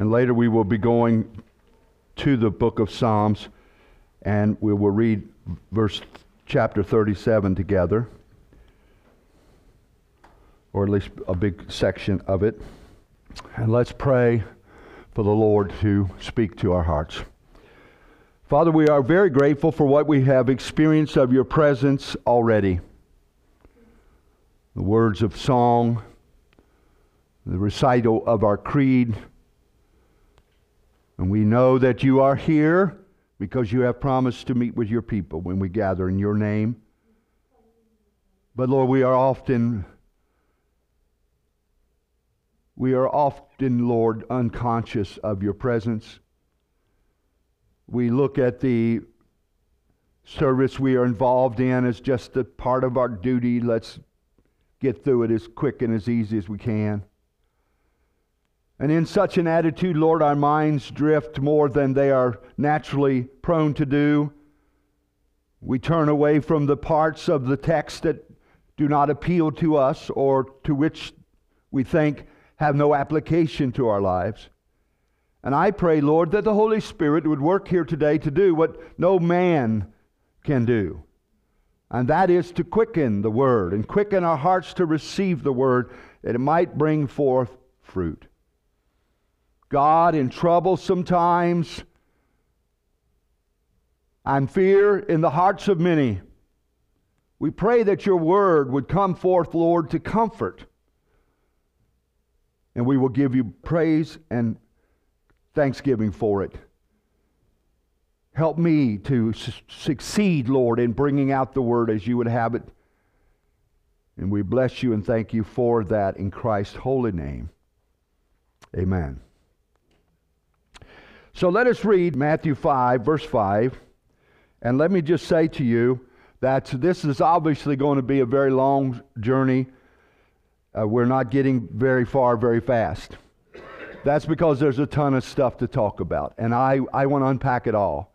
[0.00, 1.42] And later we will be going
[2.16, 3.48] to the book of Psalms
[4.22, 5.28] and we will read
[5.72, 6.00] verse
[6.46, 8.08] chapter 37 together,
[10.72, 12.58] or at least a big section of it.
[13.56, 14.42] And let's pray
[15.12, 17.20] for the Lord to speak to our hearts.
[18.48, 22.80] Father, we are very grateful for what we have experienced of your presence already.
[24.74, 26.02] The words of song,
[27.44, 29.14] the recital of our creed.
[31.20, 32.96] And we know that you are here
[33.38, 36.80] because you have promised to meet with your people when we gather in your name.
[38.56, 39.84] But Lord, we are often
[42.74, 46.20] we are often, Lord, unconscious of your presence.
[47.86, 49.00] We look at the
[50.24, 53.60] service we are involved in as just a part of our duty.
[53.60, 53.98] Let's
[54.80, 57.04] get through it as quick and as easy as we can.
[58.80, 63.74] And in such an attitude, Lord, our minds drift more than they are naturally prone
[63.74, 64.32] to do.
[65.60, 68.24] We turn away from the parts of the text that
[68.78, 71.12] do not appeal to us or to which
[71.70, 74.48] we think have no application to our lives.
[75.42, 78.98] And I pray, Lord, that the Holy Spirit would work here today to do what
[78.98, 79.92] no man
[80.42, 81.02] can do.
[81.90, 85.90] And that is to quicken the word and quicken our hearts to receive the word
[86.22, 88.24] that it might bring forth fruit.
[89.70, 91.82] God in trouble sometimes,
[94.26, 96.20] and fear in the hearts of many.
[97.38, 100.66] We pray that your word would come forth, Lord, to comfort.
[102.74, 104.56] And we will give you praise and
[105.54, 106.54] thanksgiving for it.
[108.34, 112.54] Help me to su- succeed, Lord, in bringing out the word as you would have
[112.54, 112.62] it.
[114.16, 117.50] And we bless you and thank you for that in Christ's holy name.
[118.76, 119.20] Amen.
[121.32, 123.78] So let us read Matthew 5, verse 5.
[124.62, 126.00] And let me just say to you
[126.40, 129.66] that this is obviously going to be a very long journey.
[130.78, 133.16] Uh, we're not getting very far very fast.
[134.04, 136.34] That's because there's a ton of stuff to talk about.
[136.38, 138.12] And I, I want to unpack it all.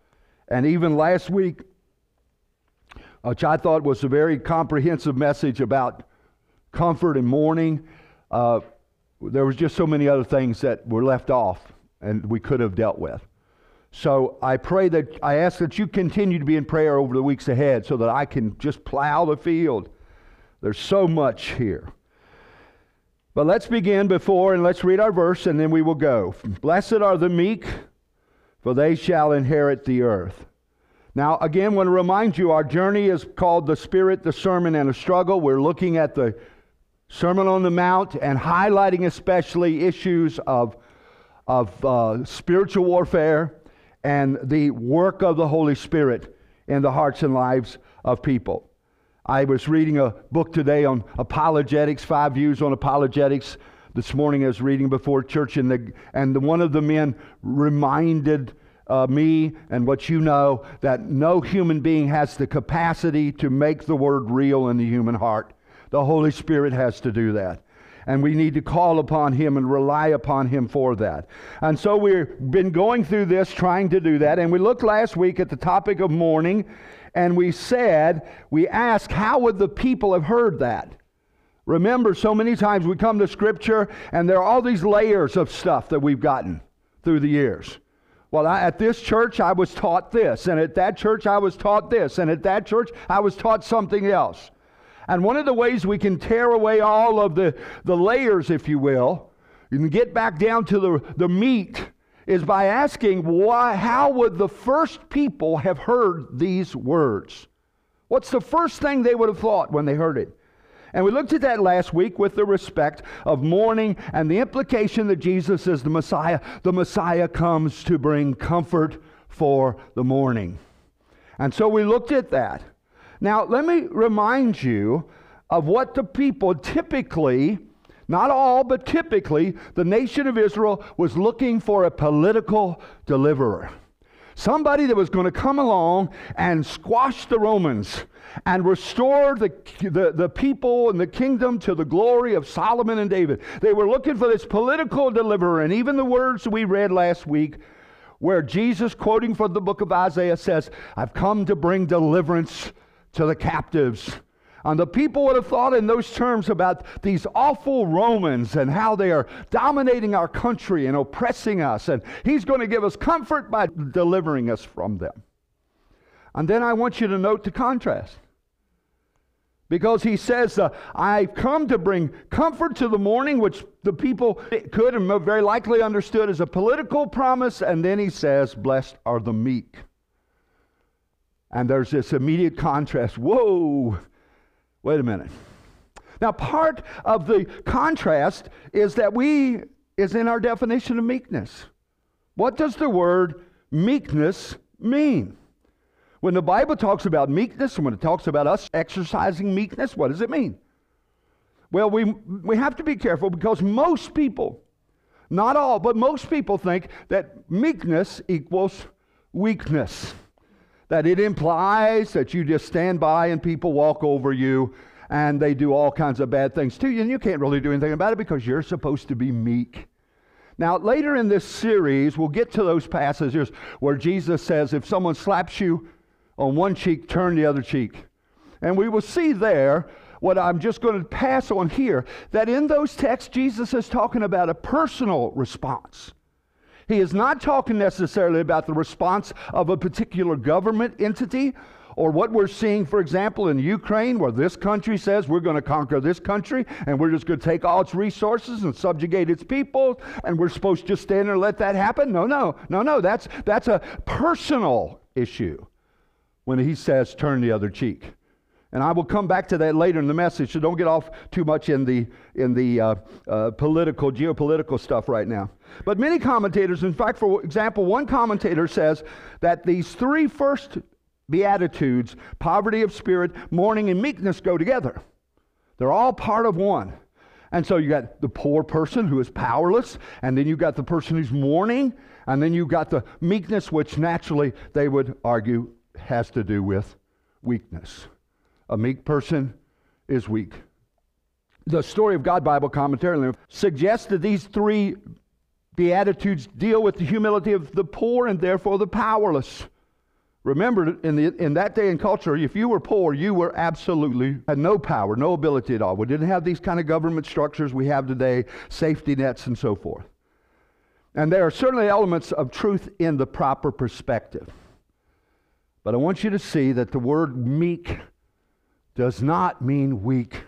[0.47, 1.61] And even last week,
[3.23, 6.03] which I thought was a very comprehensive message about
[6.71, 7.87] comfort and mourning,
[8.29, 8.59] uh,
[9.21, 11.73] there was just so many other things that were left off
[12.05, 13.27] and we could have dealt with.
[13.91, 17.23] So I pray that I ask that you continue to be in prayer over the
[17.23, 19.89] weeks ahead so that I can just plow the field.
[20.61, 21.89] There's so much here.
[23.33, 26.35] But let's begin before and let's read our verse and then we will go.
[26.61, 27.65] Blessed are the meek,
[28.61, 30.45] for they shall inherit the earth.
[31.13, 34.75] Now, again, I want to remind you our journey is called The Spirit, the Sermon,
[34.75, 35.39] and a Struggle.
[35.39, 36.37] We're looking at the
[37.07, 40.75] Sermon on the Mount and highlighting especially issues of
[41.47, 43.55] of uh, spiritual warfare
[44.03, 46.35] and the work of the Holy Spirit
[46.67, 48.69] in the hearts and lives of people.
[49.25, 53.57] I was reading a book today on apologetics, five views on apologetics.
[53.95, 57.15] This morning I was reading before church, and, the, and the, one of the men
[57.41, 58.53] reminded
[58.87, 63.85] uh, me and what you know that no human being has the capacity to make
[63.85, 65.53] the word real in the human heart.
[65.89, 67.64] The Holy Spirit has to do that
[68.07, 71.27] and we need to call upon Him and rely upon Him for that.
[71.61, 74.39] And so we've been going through this trying to do that.
[74.39, 76.65] And we looked last week at the topic of mourning,
[77.13, 80.93] and we said, we asked, how would the people have heard that?
[81.65, 85.51] Remember, so many times we come to Scripture, and there are all these layers of
[85.51, 86.61] stuff that we've gotten
[87.03, 87.79] through the years.
[88.29, 91.55] Well, I, at this church, I was taught this, and at that church, I was
[91.55, 94.51] taught this, and at that church, I was taught something else.
[95.07, 98.67] And one of the ways we can tear away all of the, the layers, if
[98.67, 99.31] you will,
[99.71, 101.89] and get back down to the, the meat,
[102.27, 107.47] is by asking why, how would the first people have heard these words?
[108.07, 110.35] What's the first thing they would have thought when they heard it?
[110.93, 115.07] And we looked at that last week with the respect of mourning and the implication
[115.07, 116.39] that Jesus is the Messiah.
[116.63, 120.57] The Messiah comes to bring comfort for the mourning.
[121.37, 122.63] And so we looked at that.
[123.19, 125.05] Now, let me remind you
[125.49, 127.59] of what the people typically,
[128.07, 133.69] not all, but typically, the nation of Israel was looking for a political deliverer.
[134.35, 138.03] Somebody that was going to come along and squash the Romans
[138.45, 139.49] and restore the,
[139.81, 143.39] the, the, people and the kingdom to the glory of Solomon and David.
[143.61, 145.61] They were looking for this political deliverer.
[145.61, 147.59] And even the words we read last week,
[148.19, 152.73] where Jesus, quoting from the book of Isaiah, says, I've come to bring deliverance
[153.15, 154.15] to the captives.
[154.63, 158.95] And the people would have thought in those terms about these awful Romans and how
[158.95, 161.87] they are dominating our country and oppressing us.
[161.87, 165.21] And he's going to give us comfort by delivering us from them.
[166.33, 168.17] And then I want you to note the contrast.
[169.69, 174.35] Because he says, uh, I've come to bring comfort to the mourning, which the people
[174.71, 177.61] could and very likely understood as a political promise.
[177.61, 179.77] And then he says, Blessed are the meek.
[181.55, 183.17] And there's this immediate contrast.
[183.17, 183.97] Whoa,
[184.83, 185.31] wait a minute.
[186.19, 189.61] Now, part of the contrast is that we,
[189.95, 191.67] is in our definition of meekness.
[192.35, 195.37] What does the word meekness mean?
[196.19, 200.19] When the Bible talks about meekness when it talks about us exercising meekness, what does
[200.19, 200.57] it mean?
[201.71, 204.61] Well, we, we have to be careful because most people,
[205.29, 208.87] not all, but most people think that meekness equals
[209.31, 210.13] weakness.
[210.87, 214.73] That it implies that you just stand by and people walk over you
[215.09, 217.71] and they do all kinds of bad things to you, and you can't really do
[217.71, 219.87] anything about it because you're supposed to be meek.
[220.57, 223.51] Now, later in this series, we'll get to those passages
[223.81, 225.89] where Jesus says, if someone slaps you
[226.37, 228.05] on one cheek, turn the other cheek.
[228.61, 229.89] And we will see there
[230.21, 234.23] what I'm just going to pass on here that in those texts, Jesus is talking
[234.23, 236.13] about a personal response.
[236.87, 241.53] He is not talking necessarily about the response of a particular government entity
[241.95, 245.61] or what we're seeing, for example, in Ukraine, where this country says we're going to
[245.61, 249.43] conquer this country and we're just going to take all its resources and subjugate its
[249.43, 252.11] people, and we're supposed to just stand there and let that happen.
[252.11, 252.99] No, no, no, no.
[252.99, 255.65] That's, that's a personal issue
[256.43, 258.11] when he says, turn the other cheek.
[258.75, 261.09] And I will come back to that later in the message, so don't get off
[261.31, 262.95] too much in the, in the uh,
[263.25, 265.49] uh, political, geopolitical stuff right now.
[265.85, 269.05] But many commentators, in fact, for example, one commentator says
[269.39, 270.79] that these three first
[271.29, 275.01] Beatitudes, poverty of spirit, mourning, and meekness, go together.
[275.77, 276.91] They're all part of one.
[277.53, 280.83] And so you got the poor person who is powerless, and then you got the
[280.83, 281.93] person who's mourning,
[282.27, 286.97] and then you got the meekness, which naturally they would argue has to do with
[287.41, 288.07] weakness.
[288.69, 289.53] A meek person
[290.07, 290.53] is weak.
[291.67, 294.95] The Story of God Bible commentary suggests that these three
[295.75, 299.65] Beatitudes deal with the humility of the poor and therefore the powerless.
[300.43, 304.37] Remember, in, the, in that day and culture, if you were poor, you were absolutely
[304.47, 305.95] had no power, no ability at all.
[305.95, 309.75] We didn't have these kind of government structures we have today, safety nets, and so
[309.75, 310.05] forth.
[311.15, 314.49] And there are certainly elements of truth in the proper perspective.
[315.83, 317.97] But I want you to see that the word meek
[318.95, 320.43] does not mean weak.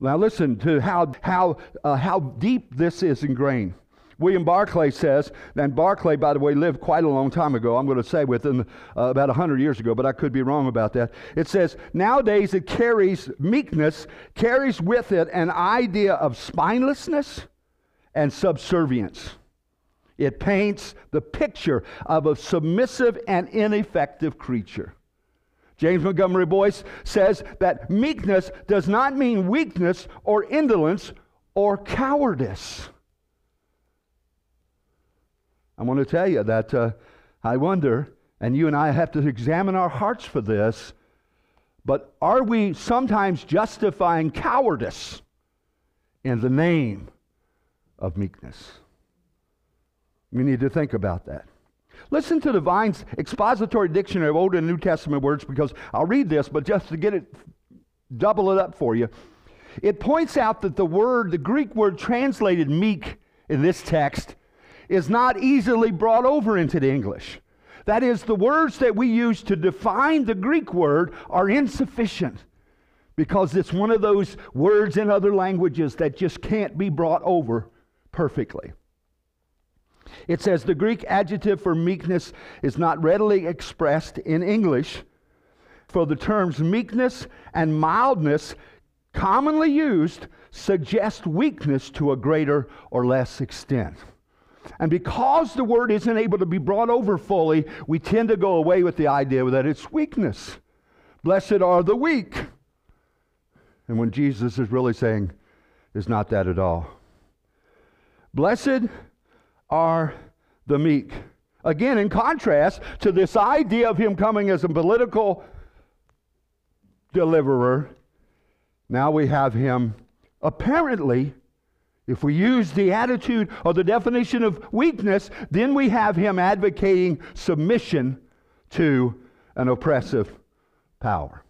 [0.00, 3.74] Now, listen to how, how, uh, how deep this is ingrained.
[4.18, 7.76] William Barclay says, and Barclay, by the way, lived quite a long time ago.
[7.76, 8.62] I'm going to say within
[8.96, 11.12] uh, about 100 years ago, but I could be wrong about that.
[11.34, 17.44] It says, nowadays it carries, meekness carries with it an idea of spinelessness
[18.14, 19.36] and subservience.
[20.16, 24.94] It paints the picture of a submissive and ineffective creature.
[25.76, 31.12] James Montgomery Boice says that meekness does not mean weakness or indolence
[31.54, 32.88] or cowardice.
[35.78, 36.92] I want to tell you that uh,
[37.44, 40.94] I wonder, and you and I have to examine our hearts for this,
[41.84, 45.20] but are we sometimes justifying cowardice
[46.24, 47.08] in the name
[47.98, 48.72] of meekness?
[50.32, 51.46] We need to think about that.
[52.10, 56.28] Listen to the Vine's expository dictionary of Old and New Testament words because I'll read
[56.28, 57.34] this, but just to get it,
[58.16, 59.08] double it up for you.
[59.82, 63.16] It points out that the word, the Greek word translated meek
[63.48, 64.34] in this text,
[64.88, 67.40] is not easily brought over into the English.
[67.86, 72.44] That is, the words that we use to define the Greek word are insufficient
[73.14, 77.70] because it's one of those words in other languages that just can't be brought over
[78.12, 78.72] perfectly.
[80.28, 82.32] It says the Greek adjective for meekness
[82.62, 85.02] is not readily expressed in English,
[85.88, 88.54] for the terms meekness and mildness,
[89.12, 93.96] commonly used, suggest weakness to a greater or less extent.
[94.80, 98.56] And because the word isn't able to be brought over fully, we tend to go
[98.56, 100.58] away with the idea that it's weakness.
[101.22, 102.36] Blessed are the weak.
[103.88, 105.32] And when Jesus is really saying,
[105.94, 106.86] is not that at all.
[108.34, 108.82] Blessed
[109.70, 110.14] are
[110.66, 111.12] the meek.
[111.64, 115.44] Again, in contrast to this idea of him coming as a political
[117.12, 117.90] deliverer,
[118.88, 119.94] now we have him
[120.42, 121.34] apparently,
[122.06, 127.20] if we use the attitude or the definition of weakness, then we have him advocating
[127.34, 128.20] submission
[128.70, 129.14] to
[129.56, 130.32] an oppressive
[131.00, 131.42] power.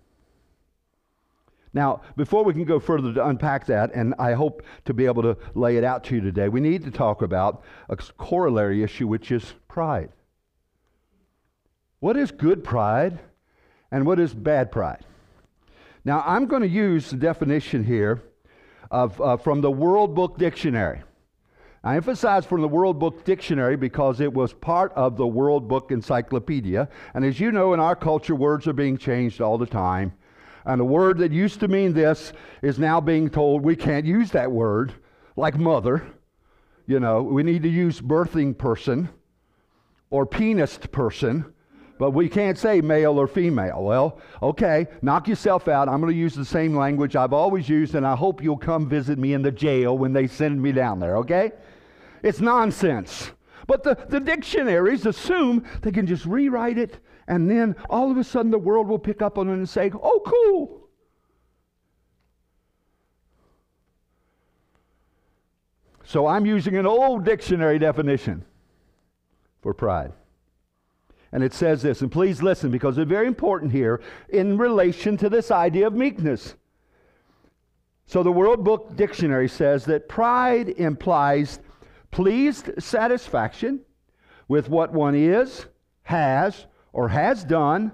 [1.77, 5.23] Now, before we can go further to unpack that, and I hope to be able
[5.25, 9.07] to lay it out to you today, we need to talk about a corollary issue,
[9.07, 10.09] which is pride.
[12.01, 13.19] What is good pride
[13.93, 15.05] and what is bad pride?
[16.03, 18.23] Now, I'm going to use the definition here
[18.91, 21.03] of, uh, from the World Book Dictionary.
[21.85, 25.91] I emphasize from the World Book Dictionary because it was part of the World Book
[25.91, 26.89] Encyclopedia.
[27.13, 30.15] And as you know, in our culture, words are being changed all the time.
[30.67, 34.33] And a word that used to mean this is now being told we can't use
[34.33, 34.93] that word,
[35.37, 36.05] like mother.
[36.89, 39.09] You know, we need to use birthing person
[40.11, 41.53] or penis person,
[41.99, 43.83] but we can't say male or female.
[43.85, 45.89] Well, okay, knock yourself out.
[45.89, 48.89] I'm going to use the same language I've always used, and I hope you'll come
[48.89, 51.53] visit me in the jail when they send me down there, okay?
[52.25, 53.31] It's nonsense.
[53.69, 58.25] But the, the dictionaries assume they can just rewrite it and then all of a
[58.25, 60.89] sudden the world will pick up on it and say, oh, cool.
[66.05, 68.45] So I'm using an old dictionary definition
[69.61, 70.13] for pride.
[71.33, 75.29] And it says this, and please listen because it's very important here in relation to
[75.29, 76.55] this idea of meekness.
[78.07, 81.59] So the World Book Dictionary says that pride implies
[82.13, 83.81] pleased satisfaction
[84.47, 85.67] with what one is,
[86.05, 86.67] has,
[86.97, 87.93] or has done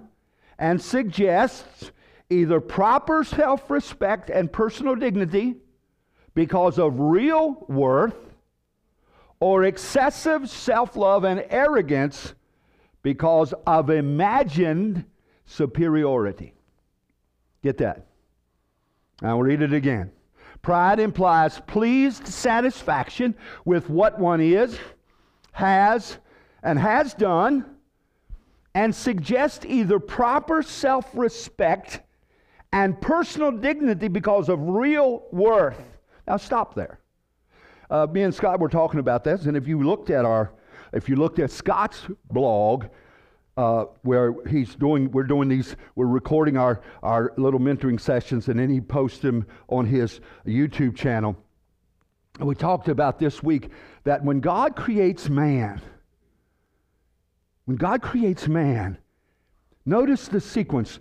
[0.61, 1.91] and suggests
[2.31, 5.57] either proper self respect and personal dignity
[6.35, 8.15] because of real worth
[9.41, 12.35] or excessive self love and arrogance
[13.03, 15.05] because of imagined
[15.47, 16.55] superiority.
[17.65, 18.07] Get that?
[19.21, 20.13] I'll read it again.
[20.63, 24.79] Pride implies pleased satisfaction with what one is,
[25.51, 26.19] has,
[26.63, 27.72] and has done
[28.75, 32.01] and suggest either proper self respect
[32.73, 35.81] and personal dignity because of real worth.
[36.27, 36.99] Now, stop there.
[37.91, 40.53] Uh, me and Scott were talking about this, and if you looked at our,
[40.93, 42.87] if you looked at Scott's blog,
[43.59, 48.59] uh, where he's doing, we're doing these, we're recording our, our little mentoring sessions, and
[48.59, 51.37] then he posts them on his YouTube channel.
[52.39, 53.69] And we talked about this week
[54.05, 55.83] that when God creates man,
[57.73, 58.99] when God creates man,
[59.87, 60.99] notice the sequence.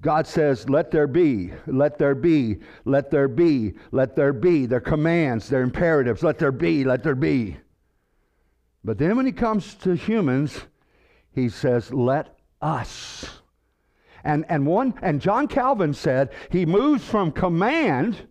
[0.00, 4.66] God says, Let there be, let there be, let there be, let there be.
[4.66, 7.56] Their commands, their imperatives, let there be, let there be.
[8.82, 10.58] But then when he comes to humans,
[11.30, 13.24] he says, Let us.
[14.24, 18.26] And, and one and John Calvin said he moves from command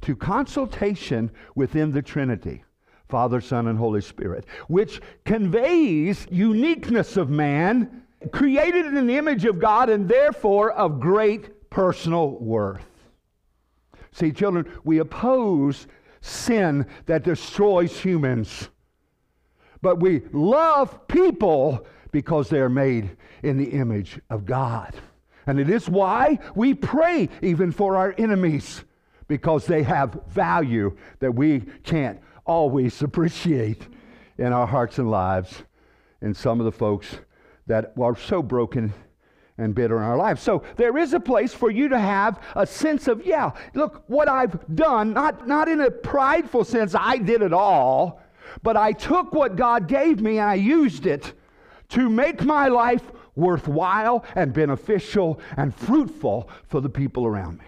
[0.00, 2.64] to consultation within the Trinity.
[3.08, 9.58] Father, Son, and Holy Spirit, which conveys uniqueness of man, created in the image of
[9.60, 12.84] God, and therefore of great personal worth.
[14.12, 15.86] See, children, we oppose
[16.20, 18.70] sin that destroys humans,
[19.82, 24.94] but we love people because they are made in the image of God.
[25.46, 28.82] And it is why we pray even for our enemies,
[29.28, 33.86] because they have value that we can't always appreciate
[34.38, 35.62] in our hearts and lives
[36.22, 37.16] in some of the folks
[37.66, 38.92] that are so broken
[39.58, 40.42] and bitter in our lives.
[40.42, 44.28] So there is a place for you to have a sense of, yeah, look, what
[44.28, 48.20] I've done, not, not in a prideful sense, I did it all,
[48.62, 51.32] but I took what God gave me and I used it
[51.90, 53.02] to make my life
[53.34, 57.64] worthwhile and beneficial and fruitful for the people around me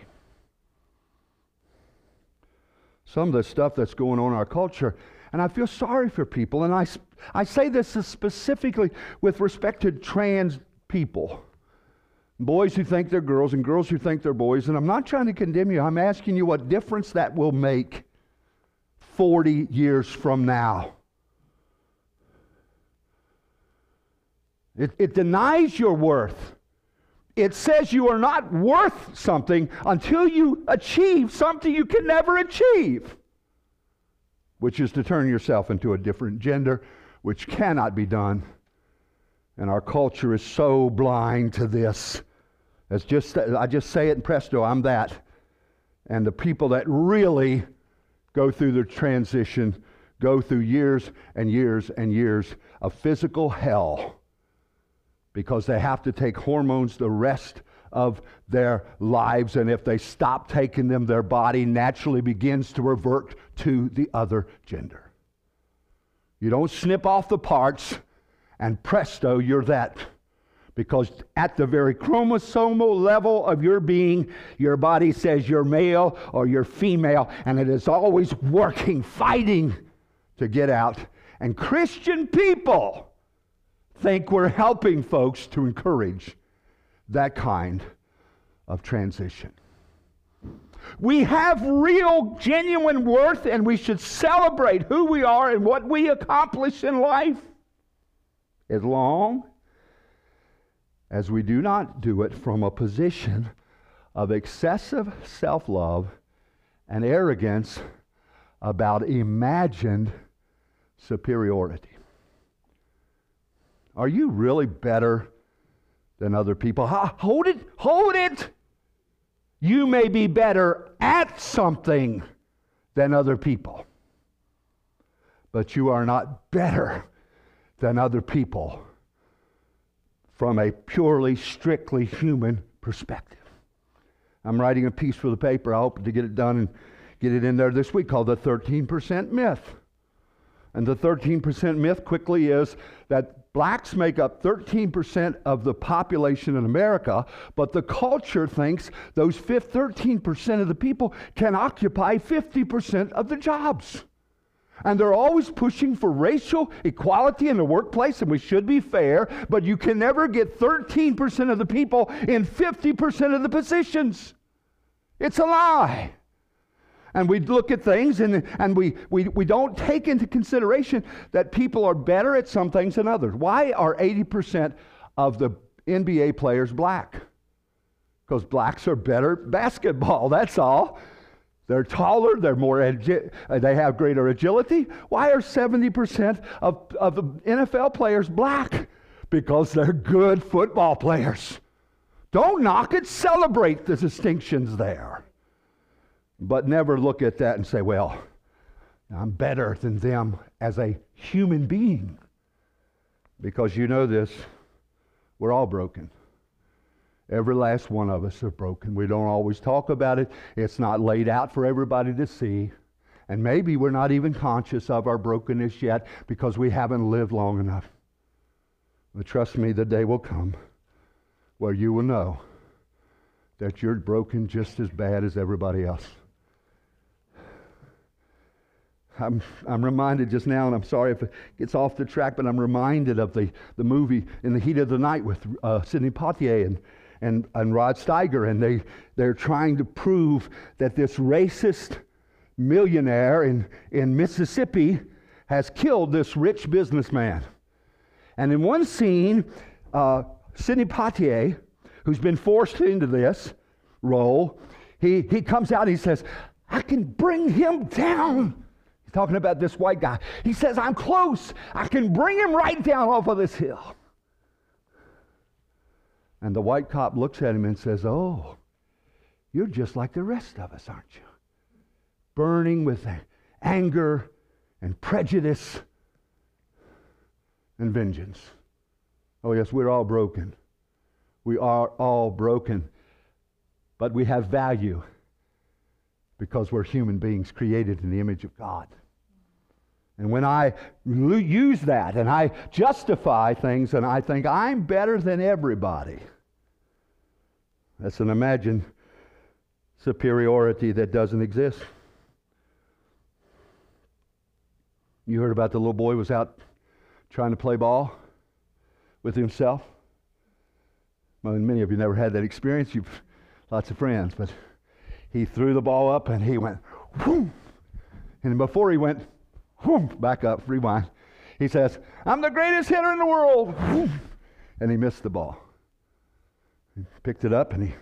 [3.11, 4.97] some of the stuff that's going on in our culture.
[5.33, 6.65] And I feel sorry for people.
[6.65, 6.87] And I,
[7.35, 11.43] I say this specifically with respect to trans people
[12.41, 14.69] boys who think they're girls and girls who think they're boys.
[14.69, 18.05] And I'm not trying to condemn you, I'm asking you what difference that will make
[19.00, 20.95] 40 years from now.
[24.77, 26.55] It, it denies your worth
[27.38, 33.16] it says you are not worth something until you achieve something you can never achieve,
[34.59, 36.83] which is to turn yourself into a different gender,
[37.23, 38.42] which cannot be done.
[39.57, 42.23] And our culture is so blind to this.
[42.90, 45.12] As just I just say it in presto, I'm that.
[46.07, 47.64] And the people that really
[48.33, 49.83] go through the transition
[50.21, 54.18] go through years and years and years of physical hell
[55.38, 59.54] because they have to take hormones the rest of their lives.
[59.54, 64.49] And if they stop taking them, their body naturally begins to revert to the other
[64.66, 65.12] gender.
[66.40, 67.99] You don't snip off the parts
[68.59, 69.97] and presto, you're that.
[70.75, 76.49] Because at the very chromosomal level of your being, your body says you're male or
[76.49, 79.73] you're female, and it is always working, fighting
[80.38, 80.99] to get out.
[81.38, 83.08] And Christian people
[84.00, 86.37] think we're helping folks to encourage
[87.09, 87.83] that kind
[88.67, 89.52] of transition.
[91.00, 96.09] We have real, genuine worth, and we should celebrate who we are and what we
[96.09, 97.38] accomplish in life
[98.71, 99.45] as long
[101.11, 103.49] as we do not do it from a position
[104.14, 106.09] of excessive self love
[106.88, 107.81] and arrogance
[108.61, 110.12] about imagined
[110.97, 111.98] superiority.
[113.99, 115.28] Are you really better
[116.21, 116.87] than other people?
[116.87, 118.49] hold it, hold it.
[119.59, 122.23] You may be better at something
[122.95, 123.85] than other people,
[125.50, 127.07] but you are not better
[127.81, 128.81] than other people
[130.33, 133.38] from a purely, strictly human perspective.
[134.45, 135.75] I'm writing a piece for the paper.
[135.75, 136.69] I hope to get it done and
[137.21, 139.75] get it in there this week called The 13% Myth.
[140.75, 142.76] And the 13% myth quickly is
[143.09, 149.37] that blacks make up 13% of the population in America, but the culture thinks those
[149.37, 154.05] 13% of the people can occupy 50% of the jobs.
[154.85, 159.29] And they're always pushing for racial equality in the workplace, and we should be fair,
[159.49, 164.35] but you can never get 13% of the people in 50% of the positions.
[165.19, 166.12] It's a lie.
[167.15, 171.53] And we look at things and, and we, we, we don't take into consideration that
[171.53, 173.35] people are better at some things than others.
[173.35, 174.75] Why are 80%
[175.17, 175.50] of the
[175.87, 177.17] NBA players black?
[178.27, 180.99] Because blacks are better at basketball, that's all.
[181.67, 184.87] They're taller, they're more agi- uh, they have greater agility.
[185.11, 188.88] Why are 70% of, of the NFL players black?
[189.29, 191.61] Because they're good football players.
[192.33, 195.25] Don't knock it, celebrate the distinctions there.
[196.40, 198.16] But never look at that and say, well,
[199.14, 202.18] I'm better than them as a human being.
[203.40, 204.31] Because you know this,
[205.38, 206.11] we're all broken.
[207.31, 208.94] Every last one of us are broken.
[208.94, 210.31] We don't always talk about it.
[210.57, 212.72] It's not laid out for everybody to see.
[213.29, 217.61] And maybe we're not even conscious of our brokenness yet because we haven't lived long
[217.61, 217.85] enough.
[219.14, 220.55] But trust me, the day will come
[221.59, 222.40] where you will know
[223.59, 226.07] that you're broken just as bad as everybody else.
[229.20, 232.46] I'm, I'm reminded just now, and I'm sorry if it gets off the track, but
[232.46, 236.11] I'm reminded of the, the movie In the Heat of the Night with uh, Sidney
[236.11, 236.78] Poitier and
[237.20, 238.83] and, and Rod Steiger, and they,
[239.16, 241.98] they're trying to prove that this racist
[242.57, 245.00] millionaire in, in Mississippi
[245.46, 247.44] has killed this rich businessman.
[248.37, 249.44] And in one scene,
[249.92, 251.59] uh, Sidney Poitier,
[252.04, 253.54] who's been forced into this
[254.02, 254.61] role,
[255.00, 256.24] he, he comes out and he says,
[256.68, 258.64] I can bring him down.
[259.09, 260.18] He's talking about this white guy.
[260.44, 261.55] He says, I'm close.
[261.73, 263.97] I can bring him right down off of this hill.
[266.42, 268.59] And the white cop looks at him and says, Oh,
[269.55, 271.23] you're just like the rest of us, aren't you?
[272.35, 273.07] Burning with
[273.62, 274.31] anger
[274.83, 275.81] and prejudice
[277.79, 278.42] and vengeance.
[279.42, 280.55] Oh, yes, we're all broken.
[281.44, 282.90] We are all broken.
[283.97, 285.03] But we have value
[286.38, 288.87] because we're human beings created in the image of God.
[290.18, 290.74] And when I
[291.05, 296.18] use that and I justify things and I think I'm better than everybody,
[298.01, 298.85] that's an imagined
[299.98, 301.81] superiority that doesn't exist.
[305.27, 306.59] You heard about the little boy was out
[307.31, 308.12] trying to play ball
[309.22, 309.83] with himself.
[311.42, 312.94] Well, many of you never had that experience.
[312.94, 313.22] You've
[313.70, 314.51] lots of friends, but
[315.33, 316.79] he threw the ball up and he went,
[317.21, 317.53] whoom.
[318.43, 319.27] And before he went,
[319.77, 321.11] whoom, back up, rewind.
[321.59, 323.75] He says, I'm the greatest hitter in the world.
[323.75, 324.21] Whoom,
[324.81, 325.59] and he missed the ball.
[326.97, 327.95] He picked it up and he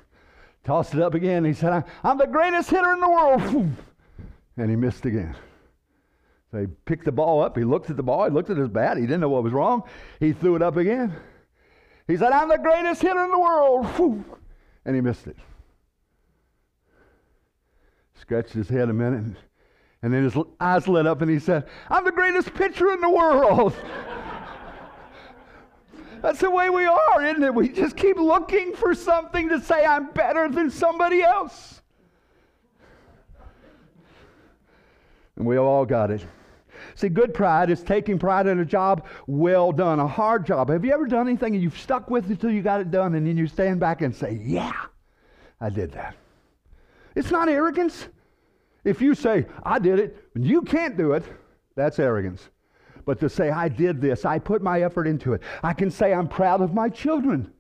[0.65, 1.45] tossed it up again.
[1.45, 3.41] He said, I'm the greatest hitter in the world.
[3.41, 3.77] Whoom,
[4.57, 5.35] and he missed again.
[6.51, 7.57] So he picked the ball up.
[7.57, 8.25] He looked at the ball.
[8.25, 8.97] He looked at his bat.
[8.97, 9.83] He didn't know what was wrong.
[10.21, 11.15] He threw it up again.
[12.07, 13.87] He said, I'm the greatest hitter in the world.
[13.97, 14.25] Whew.
[14.85, 15.37] And he missed it.
[18.21, 19.37] Scratched his head a minute.
[20.03, 23.11] And then his eyes lit up and he said, I'm the greatest pitcher in the
[23.11, 23.75] world.
[26.23, 27.55] That's the way we are, isn't it?
[27.55, 31.83] We just keep looking for something to say, I'm better than somebody else.
[35.37, 36.25] And we all got it.
[36.95, 40.71] See, good pride is taking pride in a job well done, a hard job.
[40.71, 43.15] Have you ever done anything and you've stuck with it until you got it done
[43.15, 44.73] and then you stand back and say, Yeah,
[45.61, 46.17] I did that?
[47.17, 48.07] It's not arrogance.
[48.85, 51.25] If you say, I did it, you can't do it,
[51.75, 52.51] that's arrogance.
[53.05, 56.13] But to say, I did this, I put my effort into it, I can say,
[56.13, 57.53] I'm proud of my children.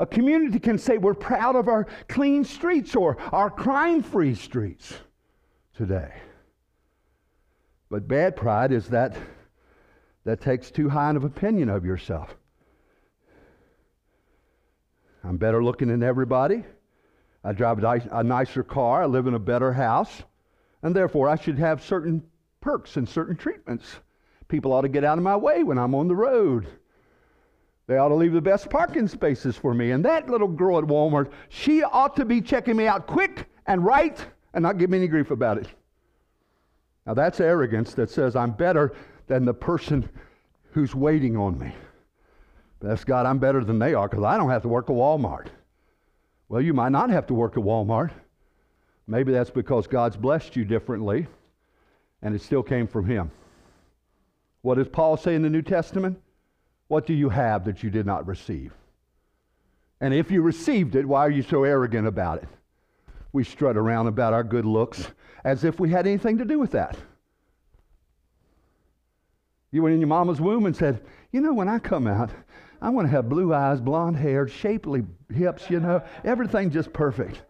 [0.00, 4.94] A community can say, We're proud of our clean streets or our crime free streets
[5.76, 6.12] today.
[7.90, 9.16] But bad pride is that
[10.24, 12.34] that takes too high an opinion of yourself.
[15.22, 16.64] I'm better looking than everybody.
[17.44, 19.02] I drive a nicer car.
[19.02, 20.22] I live in a better house.
[20.82, 22.22] And therefore, I should have certain
[22.60, 24.00] perks and certain treatments.
[24.48, 26.66] People ought to get out of my way when I'm on the road.
[27.86, 29.90] They ought to leave the best parking spaces for me.
[29.90, 33.84] And that little girl at Walmart, she ought to be checking me out quick and
[33.84, 34.24] right
[34.54, 35.68] and not give me any grief about it.
[37.06, 38.94] Now, that's arrogance that says I'm better
[39.26, 40.08] than the person
[40.70, 41.72] who's waiting on me.
[42.80, 45.48] That's God, I'm better than they are because I don't have to work at Walmart.
[46.52, 48.10] Well, you might not have to work at Walmart.
[49.06, 51.26] Maybe that's because God's blessed you differently
[52.20, 53.30] and it still came from Him.
[54.60, 56.20] What does Paul say in the New Testament?
[56.88, 58.74] What do you have that you did not receive?
[60.02, 62.48] And if you received it, why are you so arrogant about it?
[63.32, 65.08] We strut around about our good looks
[65.44, 66.98] as if we had anything to do with that.
[69.70, 72.28] You went in your mama's womb and said, You know, when I come out,
[72.82, 77.40] I want to have blue eyes, blonde hair, shapely hips, you know, everything just perfect.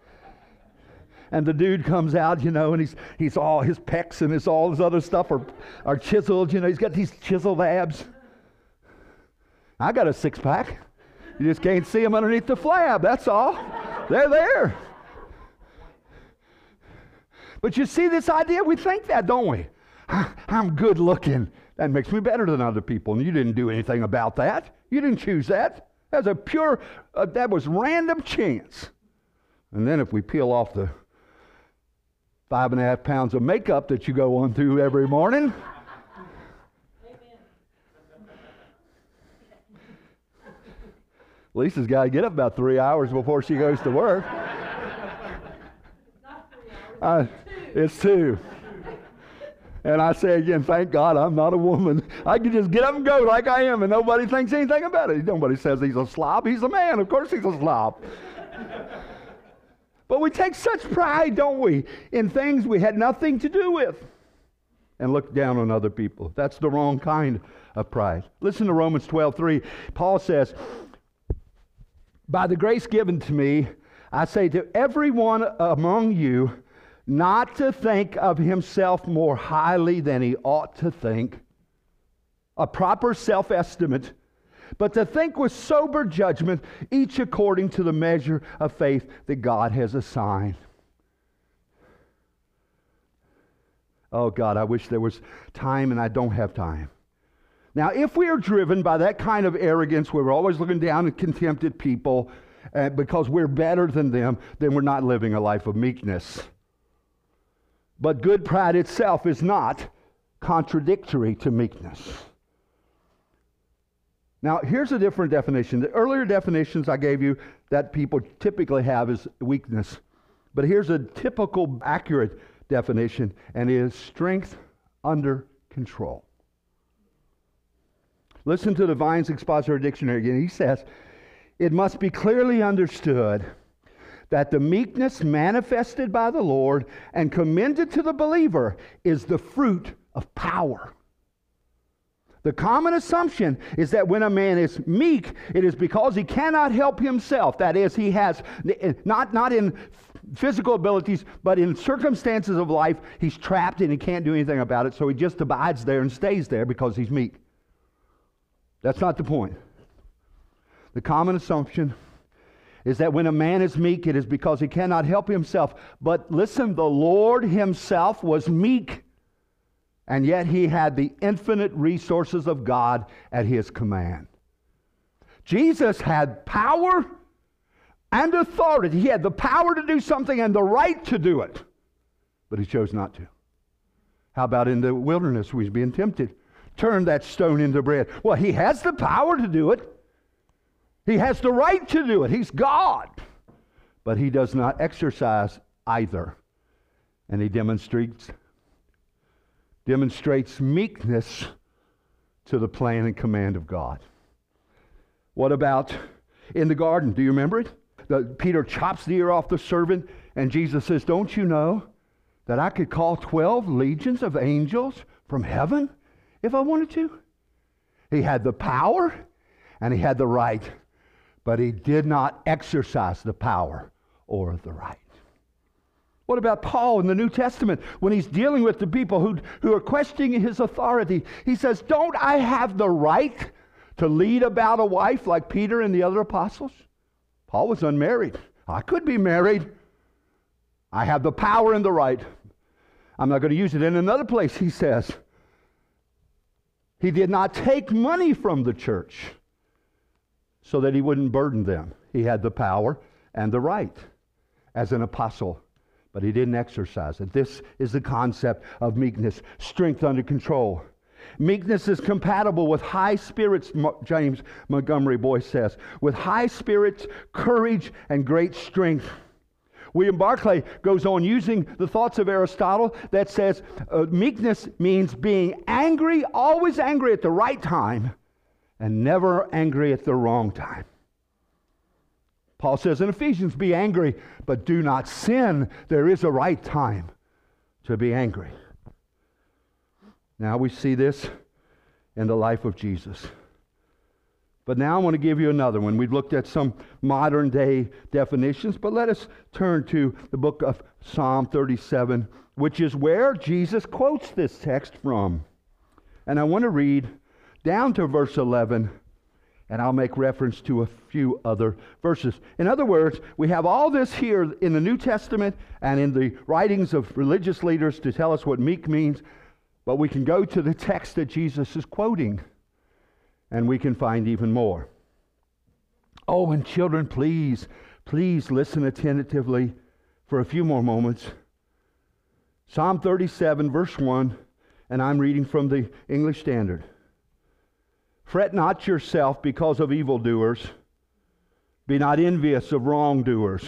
[1.31, 4.47] And the dude comes out, you know, and he's, he's all, his pecs and his,
[4.47, 5.41] all his other stuff are,
[5.87, 8.05] are chiseled, you know, he's got these chiseled abs.
[9.81, 10.79] I got a six pack.
[11.39, 13.55] You just can't see them underneath the flab, that's all.
[14.11, 14.77] They're there.
[17.63, 18.63] But you see this idea?
[18.63, 19.67] We think that, don't we?
[20.49, 21.51] I'm good looking.
[21.77, 23.15] That makes me better than other people.
[23.15, 24.77] And you didn't do anything about that.
[24.93, 25.89] You didn't choose that.
[26.11, 26.79] That's a pure,
[27.15, 28.91] uh, that was random chance.
[29.73, 30.91] And then if we peel off the
[32.51, 35.55] five and a half pounds of makeup that you go on through every morning,
[41.55, 44.27] Lisa's got to get up about three hours before she goes to work.
[47.01, 47.27] Uh,
[47.75, 48.39] it's two.
[49.85, 52.03] And I say again, thank God I'm not a woman.
[52.27, 55.11] I can just get up and go like I am, and nobody thinks anything about
[55.11, 55.25] it.
[55.25, 56.47] Nobody says he's a slob.
[56.47, 57.01] He's a man.
[57.01, 58.01] Of course he's a slob.
[60.09, 63.97] but we take such pride, don't we, in things we had nothing to do with
[65.01, 66.33] and look down on other people.
[66.37, 67.41] That's the wrong kind
[67.75, 68.23] of pride.
[68.41, 69.63] Listen to Romans 12 3.
[69.95, 70.55] Paul says,
[72.29, 73.67] By the grace given to me,
[74.13, 76.63] I say to everyone among you,
[77.07, 81.39] not to think of himself more highly than he ought to think,
[82.57, 84.13] a proper self estimate,
[84.79, 89.73] but to think with sober judgment, each according to the measure of faith that God
[89.73, 90.57] has assigned.
[94.13, 95.21] Oh God, I wish there was
[95.55, 96.91] time and I don't have time.
[97.75, 101.07] Now, if we are driven by that kind of arrogance where we're always looking down
[101.07, 102.31] and contempt at people
[102.75, 106.43] uh, because we're better than them, then we're not living a life of meekness.
[108.03, 109.89] But good pride itself is not
[110.41, 112.25] contradictory to meekness.
[114.43, 115.79] Now, here's a different definition.
[115.79, 117.37] The earlier definitions I gave you
[117.71, 119.99] that people typically have is weakness.
[120.53, 124.59] But here's a typical, accurate definition, and it is strength
[125.05, 126.25] under control.
[128.45, 130.43] Listen to the Vine's Expositor Dictionary again.
[130.43, 130.85] He says,
[131.61, 133.47] It must be clearly understood
[134.33, 139.93] that the meekness manifested by the Lord and commended to the believer is the fruit
[140.15, 140.95] of power.
[142.43, 146.73] The common assumption is that when a man is meek, it is because he cannot
[146.73, 147.59] help himself.
[147.59, 148.43] That is, he has,
[149.05, 149.77] not, not in
[150.35, 154.87] physical abilities, but in circumstances of life, he's trapped and he can't do anything about
[154.87, 157.35] it, so he just abides there and stays there because he's meek.
[158.81, 159.59] That's not the point.
[160.95, 161.95] The common assumption
[162.85, 165.75] is that when a man is meek, it is because he cannot help himself.
[166.01, 169.05] But listen, the Lord himself was meek,
[170.09, 174.27] and yet he had the infinite resources of God at his command.
[175.45, 177.05] Jesus had power
[178.11, 179.01] and authority.
[179.01, 181.63] He had the power to do something and the right to do it,
[182.51, 183.27] but he chose not to.
[184.33, 186.35] How about in the wilderness when he's being tempted?
[186.77, 188.09] Turn that stone into bread.
[188.23, 189.92] Well, he has the power to do it.
[191.07, 192.31] He has the right to do it.
[192.31, 193.09] He's God.
[194.05, 196.37] But he does not exercise either.
[197.29, 198.31] And he demonstrates
[199.85, 201.45] demonstrates meekness
[202.45, 203.99] to the plan and command of God.
[205.35, 205.93] What about
[206.55, 207.13] in the garden?
[207.13, 207.73] Do you remember it?
[208.09, 211.85] The, Peter chops the ear off the servant, and Jesus says, Don't you know
[212.47, 214.95] that I could call 12 legions of angels
[215.29, 215.89] from heaven
[216.43, 217.19] if I wanted to?
[218.11, 219.27] He had the power
[219.81, 220.63] and he had the right,
[221.45, 223.91] but he did not exercise the power
[224.27, 224.99] or the right.
[226.27, 229.75] What about Paul in the New Testament when he's dealing with the people who, who
[229.75, 231.25] are questioning his authority?
[231.45, 233.51] He says, Don't I have the right
[233.99, 236.73] to lead about a wife like Peter and the other apostles?
[237.49, 238.39] Paul was unmarried.
[238.67, 239.69] I could be married.
[240.93, 242.21] I have the power and the right.
[243.19, 243.83] I'm not going to use it.
[243.83, 245.11] In another place, he says,
[246.99, 249.33] He did not take money from the church
[250.63, 251.93] so that he wouldn't burden them.
[252.13, 252.99] He had the power
[253.35, 253.97] and the right
[254.75, 255.63] as an apostle
[256.13, 257.33] but he didn't exercise it.
[257.33, 260.83] This is the concept of meekness strength under control.
[261.39, 263.73] Meekness is compatible with high spirits,
[264.05, 269.09] James Montgomery Boice says, with high spirits, courage, and great strength.
[269.95, 275.63] William Barclay goes on using the thoughts of Aristotle that says uh, meekness means being
[275.69, 278.15] angry, always angry at the right time,
[278.83, 280.85] and never angry at the wrong time.
[282.59, 285.71] Paul says in Ephesians, be angry, but do not sin.
[285.87, 287.09] There is a right time
[287.85, 288.51] to be angry.
[290.41, 291.29] Now we see this
[292.17, 293.25] in the life of Jesus.
[294.65, 295.97] But now I want to give you another one.
[295.97, 300.83] We've looked at some modern day definitions, but let us turn to the book of
[301.01, 305.45] Psalm 37, which is where Jesus quotes this text from.
[306.27, 307.09] And I want to read
[307.65, 308.91] down to verse 11
[309.73, 312.35] and I'll make reference to a few other verses.
[312.59, 316.37] In other words, we have all this here in the New Testament and in the
[316.47, 319.23] writings of religious leaders to tell us what meek means,
[319.87, 322.39] but we can go to the text that Jesus is quoting
[323.51, 324.89] and we can find even more.
[326.29, 327.67] Oh, and children, please,
[328.05, 329.73] please listen attentively
[330.27, 331.31] for a few more moments.
[332.69, 334.37] Psalm 37, verse 1,
[334.91, 336.85] and I'm reading from the English Standard.
[338.33, 340.67] Fret not yourself because of evildoers.
[341.87, 343.63] Be not envious of wrongdoers,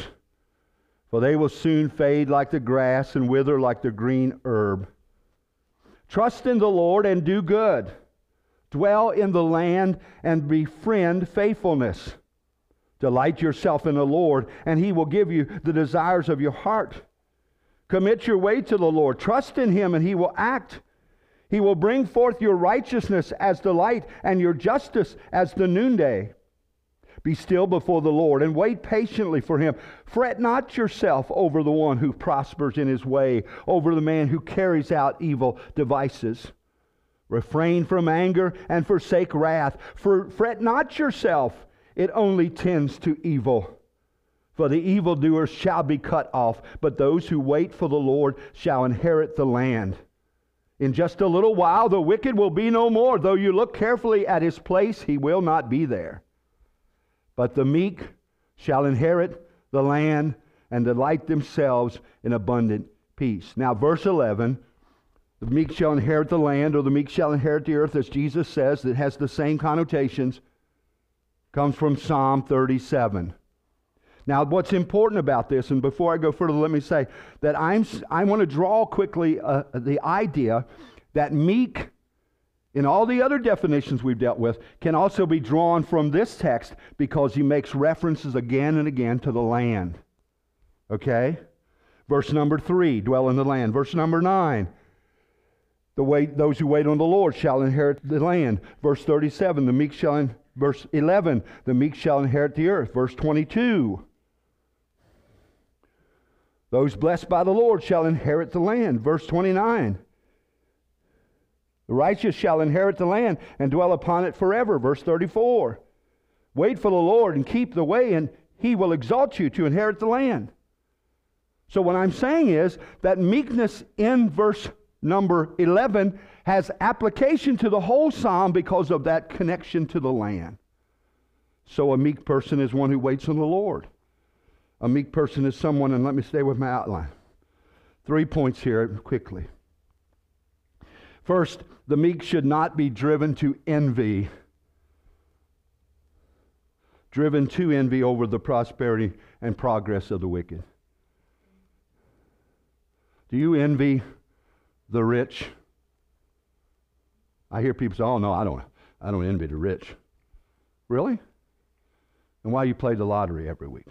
[1.11, 4.88] for they will soon fade like the grass and wither like the green herb.
[6.09, 7.92] Trust in the Lord and do good.
[8.70, 12.14] Dwell in the land and befriend faithfulness.
[13.00, 17.03] Delight yourself in the Lord, and he will give you the desires of your heart.
[17.88, 19.18] Commit your way to the Lord.
[19.18, 20.81] Trust in him, and he will act.
[21.54, 26.34] He will bring forth your righteousness as the light and your justice as the noonday.
[27.22, 29.76] Be still before the Lord and wait patiently for him.
[30.04, 34.40] Fret not yourself over the one who prospers in his way, over the man who
[34.40, 36.50] carries out evil devices.
[37.28, 39.78] Refrain from anger and forsake wrath.
[39.94, 41.54] For fret not yourself,
[41.94, 43.78] it only tends to evil.
[44.54, 48.84] For the evildoers shall be cut off, but those who wait for the Lord shall
[48.84, 49.96] inherit the land.
[50.78, 53.18] In just a little while, the wicked will be no more.
[53.18, 56.22] Though you look carefully at his place, he will not be there.
[57.37, 58.00] But the meek
[58.56, 60.34] shall inherit the land
[60.70, 63.52] and delight themselves in abundant peace.
[63.56, 64.58] Now, verse 11
[65.40, 68.48] the meek shall inherit the land, or the meek shall inherit the earth, as Jesus
[68.48, 70.40] says, that has the same connotations,
[71.52, 73.34] comes from Psalm 37.
[74.26, 77.06] Now, what's important about this, and before I go further, let me say
[77.40, 80.64] that I'm, I want to draw quickly uh, the idea
[81.12, 81.90] that meek,
[82.72, 86.74] in all the other definitions we've dealt with, can also be drawn from this text
[86.96, 89.98] because he makes references again and again to the land.
[90.90, 91.38] Okay?
[92.08, 93.72] Verse number three, dwell in the land.
[93.72, 94.68] Verse number nine,
[95.96, 98.60] the wait, those who wait on the Lord shall inherit the land.
[98.82, 102.92] Verse 37, the meek shall, in, verse 11, the meek shall inherit the earth.
[102.92, 104.04] Verse 22,
[106.74, 109.00] those blessed by the Lord shall inherit the land.
[109.00, 109.96] Verse 29.
[111.87, 114.80] The righteous shall inherit the land and dwell upon it forever.
[114.80, 115.78] Verse 34.
[116.56, 120.00] Wait for the Lord and keep the way, and he will exalt you to inherit
[120.00, 120.50] the land.
[121.68, 124.68] So, what I'm saying is that meekness in verse
[125.00, 130.58] number 11 has application to the whole psalm because of that connection to the land.
[131.66, 133.87] So, a meek person is one who waits on the Lord.
[134.80, 137.08] A meek person is someone, and let me stay with my outline.
[138.04, 139.46] Three points here quickly.
[141.22, 144.28] First, the meek should not be driven to envy,
[147.10, 150.62] driven to envy over the prosperity and progress of the wicked.
[153.30, 154.02] Do you envy
[154.90, 155.48] the rich?
[157.50, 158.62] I hear people say, "Oh no, I don't.
[159.00, 159.94] I don't envy the rich."
[160.88, 161.18] Really?
[162.42, 163.87] And why you play the lottery every week?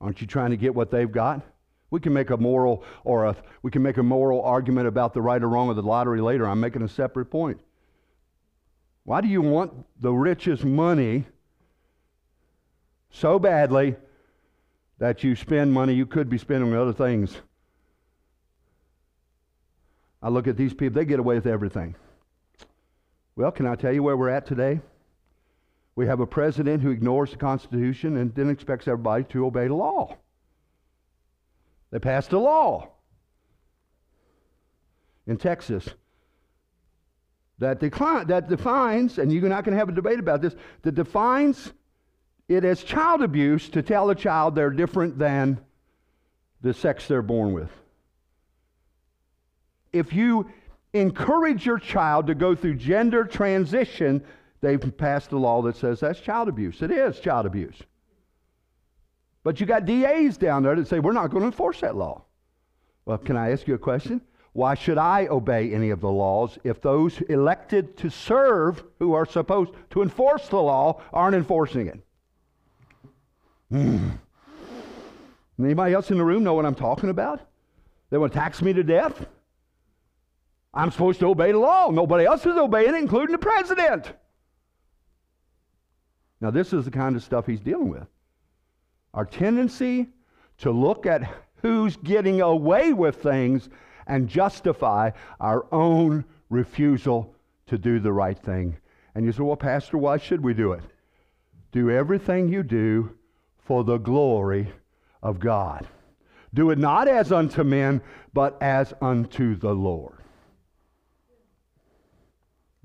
[0.00, 1.42] Aren't you trying to get what they've got?
[1.90, 5.22] We can make a moral or a, we can make a moral argument about the
[5.22, 6.46] right or wrong of the lottery later.
[6.46, 7.60] I'm making a separate point.
[9.04, 11.24] Why do you want the richest money
[13.10, 13.94] so badly
[14.98, 17.40] that you spend money you could be spending on other things?
[20.20, 21.94] I look at these people, they get away with everything.
[23.36, 24.80] Well, can I tell you where we're at today?
[25.96, 29.74] We have a president who ignores the Constitution and then expects everybody to obey the
[29.74, 30.16] law.
[31.90, 32.90] They passed a law
[35.26, 35.88] in Texas
[37.58, 41.72] that, that defines, and you're not going to have a debate about this, that defines
[42.48, 45.58] it as child abuse to tell a child they're different than
[46.60, 47.70] the sex they're born with.
[49.92, 50.50] If you
[50.92, 54.22] encourage your child to go through gender transition,
[54.60, 56.82] they've passed a law that says that's child abuse.
[56.82, 57.76] It is child abuse.
[59.42, 62.24] But you got DAs down there that say, we're not going to enforce that law.
[63.04, 64.20] Well, can I ask you a question?
[64.52, 69.26] Why should I obey any of the laws if those elected to serve, who are
[69.26, 72.00] supposed to enforce the law, aren't enforcing it?
[73.70, 74.08] Hmm.
[75.58, 77.40] Anybody else in the room know what I'm talking about?
[78.10, 79.26] They want to tax me to death?
[80.74, 81.90] I'm supposed to obey the law.
[81.90, 84.12] Nobody else is obeying it, including the president.
[86.40, 88.06] Now, this is the kind of stuff he's dealing with.
[89.14, 90.08] Our tendency
[90.58, 91.22] to look at
[91.62, 93.68] who's getting away with things
[94.06, 97.34] and justify our own refusal
[97.66, 98.76] to do the right thing.
[99.14, 100.82] And you say, well, Pastor, why should we do it?
[101.72, 103.16] Do everything you do
[103.58, 104.72] for the glory
[105.22, 105.86] of God.
[106.54, 108.00] Do it not as unto men,
[108.32, 110.15] but as unto the Lord.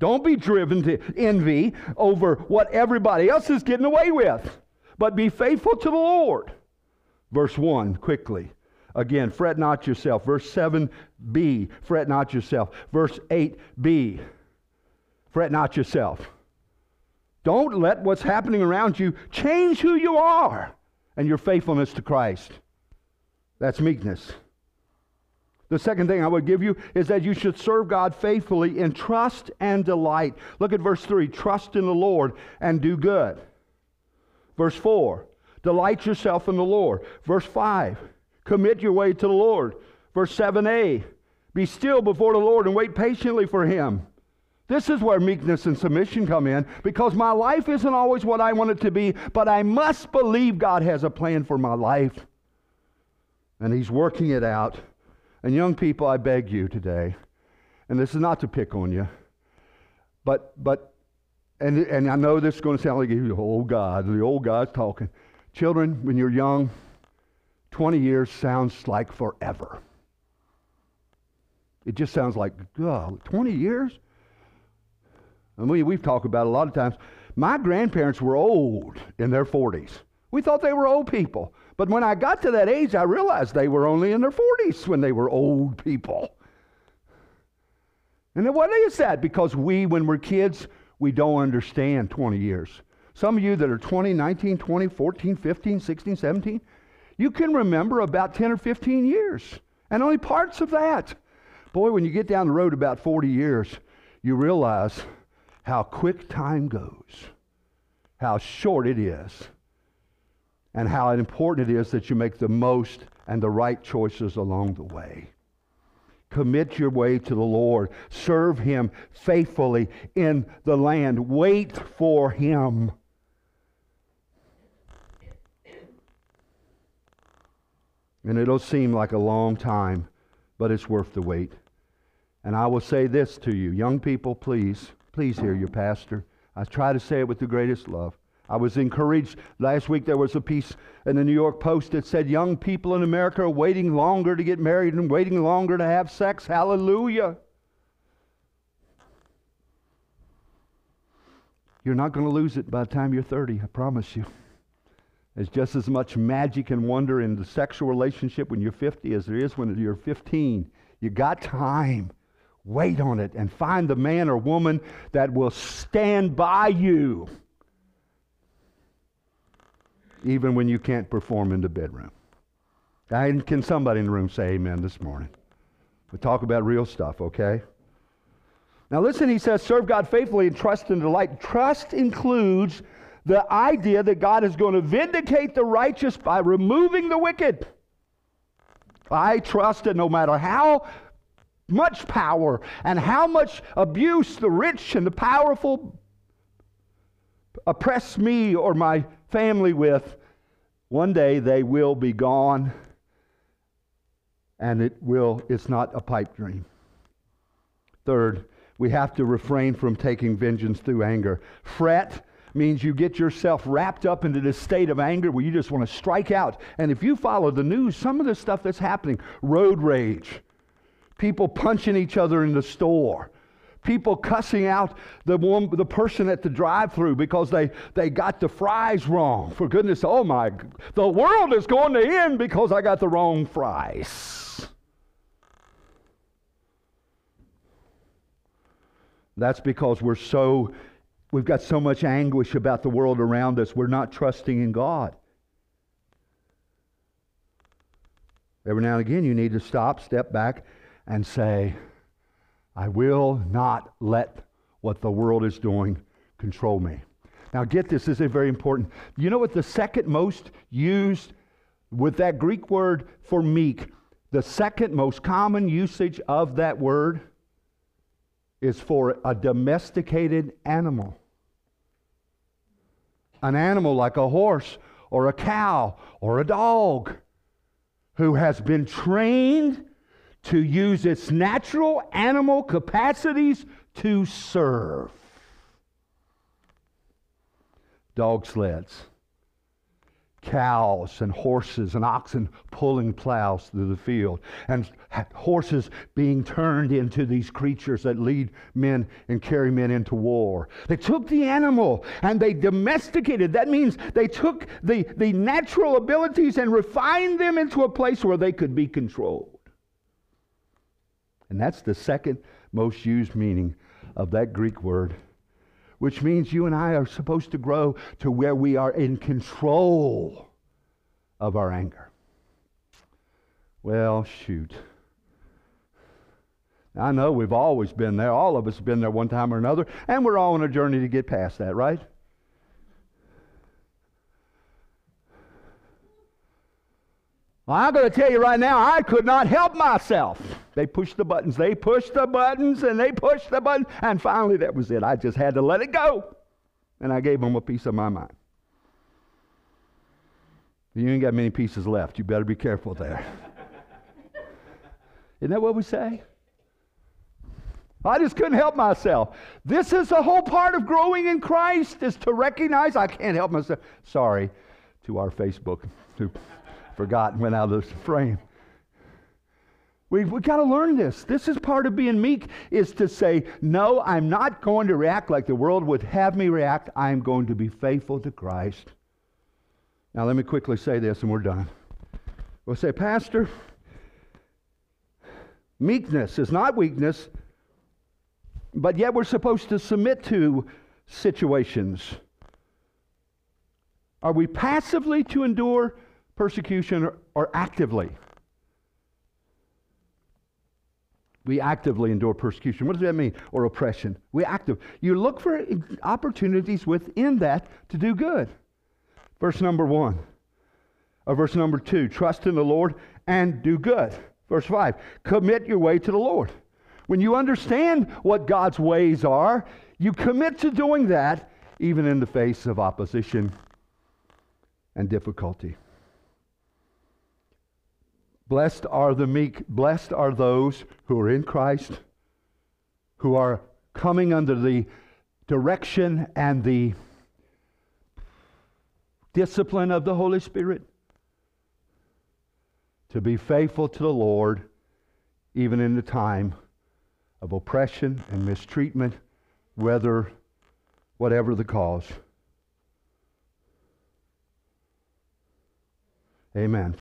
[0.02, 4.60] Don't be driven to envy over what everybody else is getting away with,
[4.98, 6.52] but be faithful to the Lord.
[7.32, 8.52] Verse 1, quickly.
[8.96, 10.26] Again, fret not yourself.
[10.26, 12.72] Verse 7b, fret not yourself.
[12.92, 14.20] Verse 8b,
[15.30, 16.32] fret not yourself.
[17.44, 20.74] Don't let what's happening around you change who you are
[21.16, 22.52] and your faithfulness to Christ.
[23.60, 24.32] That's meekness.
[25.72, 28.92] The second thing I would give you is that you should serve God faithfully in
[28.92, 30.34] trust and delight.
[30.60, 33.40] Look at verse 3 trust in the Lord and do good.
[34.58, 35.26] Verse 4
[35.64, 37.06] delight yourself in the Lord.
[37.24, 37.98] Verse 5
[38.44, 39.76] commit your way to the Lord.
[40.14, 41.06] Verse 7a
[41.54, 44.06] be still before the Lord and wait patiently for Him.
[44.68, 48.52] This is where meekness and submission come in because my life isn't always what I
[48.52, 52.26] want it to be, but I must believe God has a plan for my life.
[53.62, 54.78] And He's working it out
[55.44, 57.16] and young people, I beg you today,
[57.90, 59.08] and this is not to pick on you,
[60.24, 60.94] but, but
[61.60, 64.44] and, and I know this is going to sound like the old God, the old
[64.44, 65.10] God's talking.
[65.54, 66.70] Children, when you're young,
[67.72, 69.80] 20 years sounds like forever.
[71.86, 73.98] It just sounds like, God, 20 years?
[75.58, 76.96] And we, we've talked about a lot of times.
[77.36, 79.92] My grandparents were old in their 40s.
[80.32, 81.54] We thought they were old people.
[81.82, 84.88] But when I got to that age, I realized they were only in their 40s
[84.88, 86.30] when they were old people.
[88.36, 89.20] And what is that?
[89.20, 90.68] Because we, when we're kids,
[91.00, 92.70] we don't understand 20 years.
[93.16, 96.62] Some of you that are 20, 19, 20, 14, 15, 16, 17,
[97.18, 99.42] you can remember about 10 or 15 years
[99.90, 101.16] and only parts of that.
[101.74, 103.68] Boy, when you get down the road about 40 years,
[104.22, 105.02] you realize
[105.64, 107.26] how quick time goes,
[108.18, 109.48] how short it is
[110.74, 114.74] and how important it is that you make the most and the right choices along
[114.74, 115.30] the way.
[116.30, 117.90] Commit your way to the Lord.
[118.10, 121.20] Serve Him faithfully in the land.
[121.20, 122.92] Wait for Him.
[128.24, 130.08] And it'll seem like a long time,
[130.58, 131.54] but it's worth the wait.
[132.44, 136.24] And I will say this to you, young people, please, please hear your pastor.
[136.56, 138.18] I try to say it with the greatest love.
[138.52, 139.38] I was encouraged.
[139.60, 140.76] Last week there was a piece
[141.06, 144.44] in the New York Post that said young people in America are waiting longer to
[144.44, 146.46] get married and waiting longer to have sex.
[146.46, 147.38] Hallelujah.
[151.86, 154.26] You're not going to lose it by the time you're 30, I promise you.
[155.34, 159.26] There's just as much magic and wonder in the sexual relationship when you're 50 as
[159.26, 160.70] there is when you're 15.
[161.00, 162.12] You got time.
[162.66, 164.82] Wait on it and find the man or woman
[165.14, 167.30] that will stand by you
[170.24, 172.12] even when you can't perform in the bedroom.
[173.10, 175.30] And can somebody in the room say amen this morning?
[176.12, 177.62] We talk about real stuff, okay?
[178.90, 181.40] Now, listen, he says, serve God faithfully and trust and delight.
[181.40, 182.82] Trust includes
[183.26, 187.68] the idea that God is going to vindicate the righteous by removing the wicked.
[189.10, 190.88] I trust that no matter how
[191.68, 196.00] much power and how much abuse the rich and the powerful
[197.68, 200.18] oppress me or my family with,
[200.90, 202.74] one day they will be gone
[204.60, 206.66] and it will it's not a pipe dream.
[208.06, 208.46] Third,
[208.78, 211.42] we have to refrain from taking vengeance through anger.
[211.64, 215.72] Fret means you get yourself wrapped up into this state of anger where you just
[215.72, 216.60] want to strike out.
[216.78, 220.42] And if you follow the news, some of the stuff that's happening road rage,
[221.18, 223.32] people punching each other in the store,
[223.84, 228.40] people cussing out the, one, the person at the drive through because they, they got
[228.40, 229.52] the fries wrong.
[229.52, 230.52] For goodness, oh my,
[230.94, 234.68] the world is going to end because I got the wrong fries.
[239.38, 240.72] That's because we're so,
[241.32, 245.16] we've got so much anguish about the world around us, we're not trusting in God.
[248.68, 250.66] Every now and again, you need to stop, step back,
[251.08, 251.74] and say,
[252.76, 254.46] I will not let
[254.82, 256.02] what the world is doing
[256.38, 257.02] control me.
[257.54, 258.90] Now, get this, this is very important.
[259.18, 261.34] You know what the second most used
[261.92, 263.88] with that Greek word for meek,
[264.32, 267.22] the second most common usage of that word
[268.62, 271.18] is for a domesticated animal.
[273.44, 274.78] An animal like a horse
[275.10, 277.18] or a cow or a dog
[278.16, 279.84] who has been trained
[280.44, 283.66] to use its natural animal capacities
[283.96, 285.12] to serve.
[288.16, 289.04] Dog sleds
[290.42, 294.90] cows and horses and oxen pulling plows through the field, and
[295.34, 300.68] horses being turned into these creatures that lead men and carry men into war.
[300.88, 303.54] They took the animal and they domesticated.
[303.54, 308.38] That means they took the, the natural abilities and refined them into a place where
[308.38, 309.51] they could be controlled.
[311.52, 312.40] And that's the second
[312.74, 313.76] most used meaning
[314.16, 315.16] of that Greek word
[316.02, 320.50] which means you and I are supposed to grow to where we are in control
[321.40, 322.10] of our anger.
[323.84, 324.74] Well, shoot.
[327.00, 328.32] I know we've always been there.
[328.32, 330.68] All of us have been there one time or another, and we're all on a
[330.68, 332.02] journey to get past that, right?
[337.66, 340.42] Well, I'm going to tell you right now, I could not help myself.
[340.74, 344.58] They pushed the buttons, they pushed the buttons, and they pushed the button, and finally
[344.58, 345.04] that was it.
[345.04, 346.36] I just had to let it go.
[347.00, 348.34] And I gave them a piece of my mind.
[350.94, 352.18] You ain't got many pieces left.
[352.18, 353.26] You better be careful there.
[355.42, 356.22] Isn't that what we say?
[358.04, 359.38] I just couldn't help myself.
[359.64, 363.52] This is a whole part of growing in Christ is to recognize I can't help
[363.52, 363.80] myself.
[364.04, 364.50] Sorry
[365.06, 365.84] to our Facebook
[367.02, 368.38] forgot and went out of the frame.
[370.12, 371.24] We've, we've got to learn this.
[371.24, 375.32] This is part of being meek, is to say, no, I'm not going to react
[375.32, 376.92] like the world would have me react.
[376.96, 378.90] I'm going to be faithful to Christ.
[380.14, 381.68] Now, let me quickly say this and we're done.
[382.68, 383.50] We'll say, Pastor,
[385.80, 387.30] meekness is not weakness,
[388.76, 390.68] but yet we're supposed to submit to
[391.08, 392.04] situations.
[394.22, 395.96] Are we passively to endure
[396.42, 398.10] persecution or, actively?
[401.46, 402.88] We actively endure persecution.
[402.88, 403.36] What does that mean?
[403.52, 404.18] Or oppression.
[404.32, 404.80] We active.
[405.02, 405.64] You look for
[406.02, 408.50] opportunities within that to do good.
[409.40, 410.18] Verse number one.
[411.28, 412.08] Or verse number two.
[412.08, 412.96] Trust in the Lord
[413.28, 414.12] and do good.
[414.50, 414.96] Verse five.
[415.22, 416.50] Commit your way to the Lord.
[417.06, 419.64] When you understand what God's ways are,
[420.00, 423.52] you commit to doing that even in the face of opposition
[424.96, 425.76] and difficulty.
[428.52, 432.02] Blessed are the meek, blessed are those who are in Christ,
[433.20, 433.62] who are
[433.94, 434.88] coming under the
[435.48, 436.94] direction and the
[439.32, 440.82] discipline of the Holy Spirit
[443.08, 444.64] to be faithful to the Lord
[445.56, 446.54] even in the time
[447.42, 449.14] of oppression and mistreatment,
[449.76, 450.30] whether
[451.16, 452.10] whatever the cause.
[456.54, 456.90] Amen.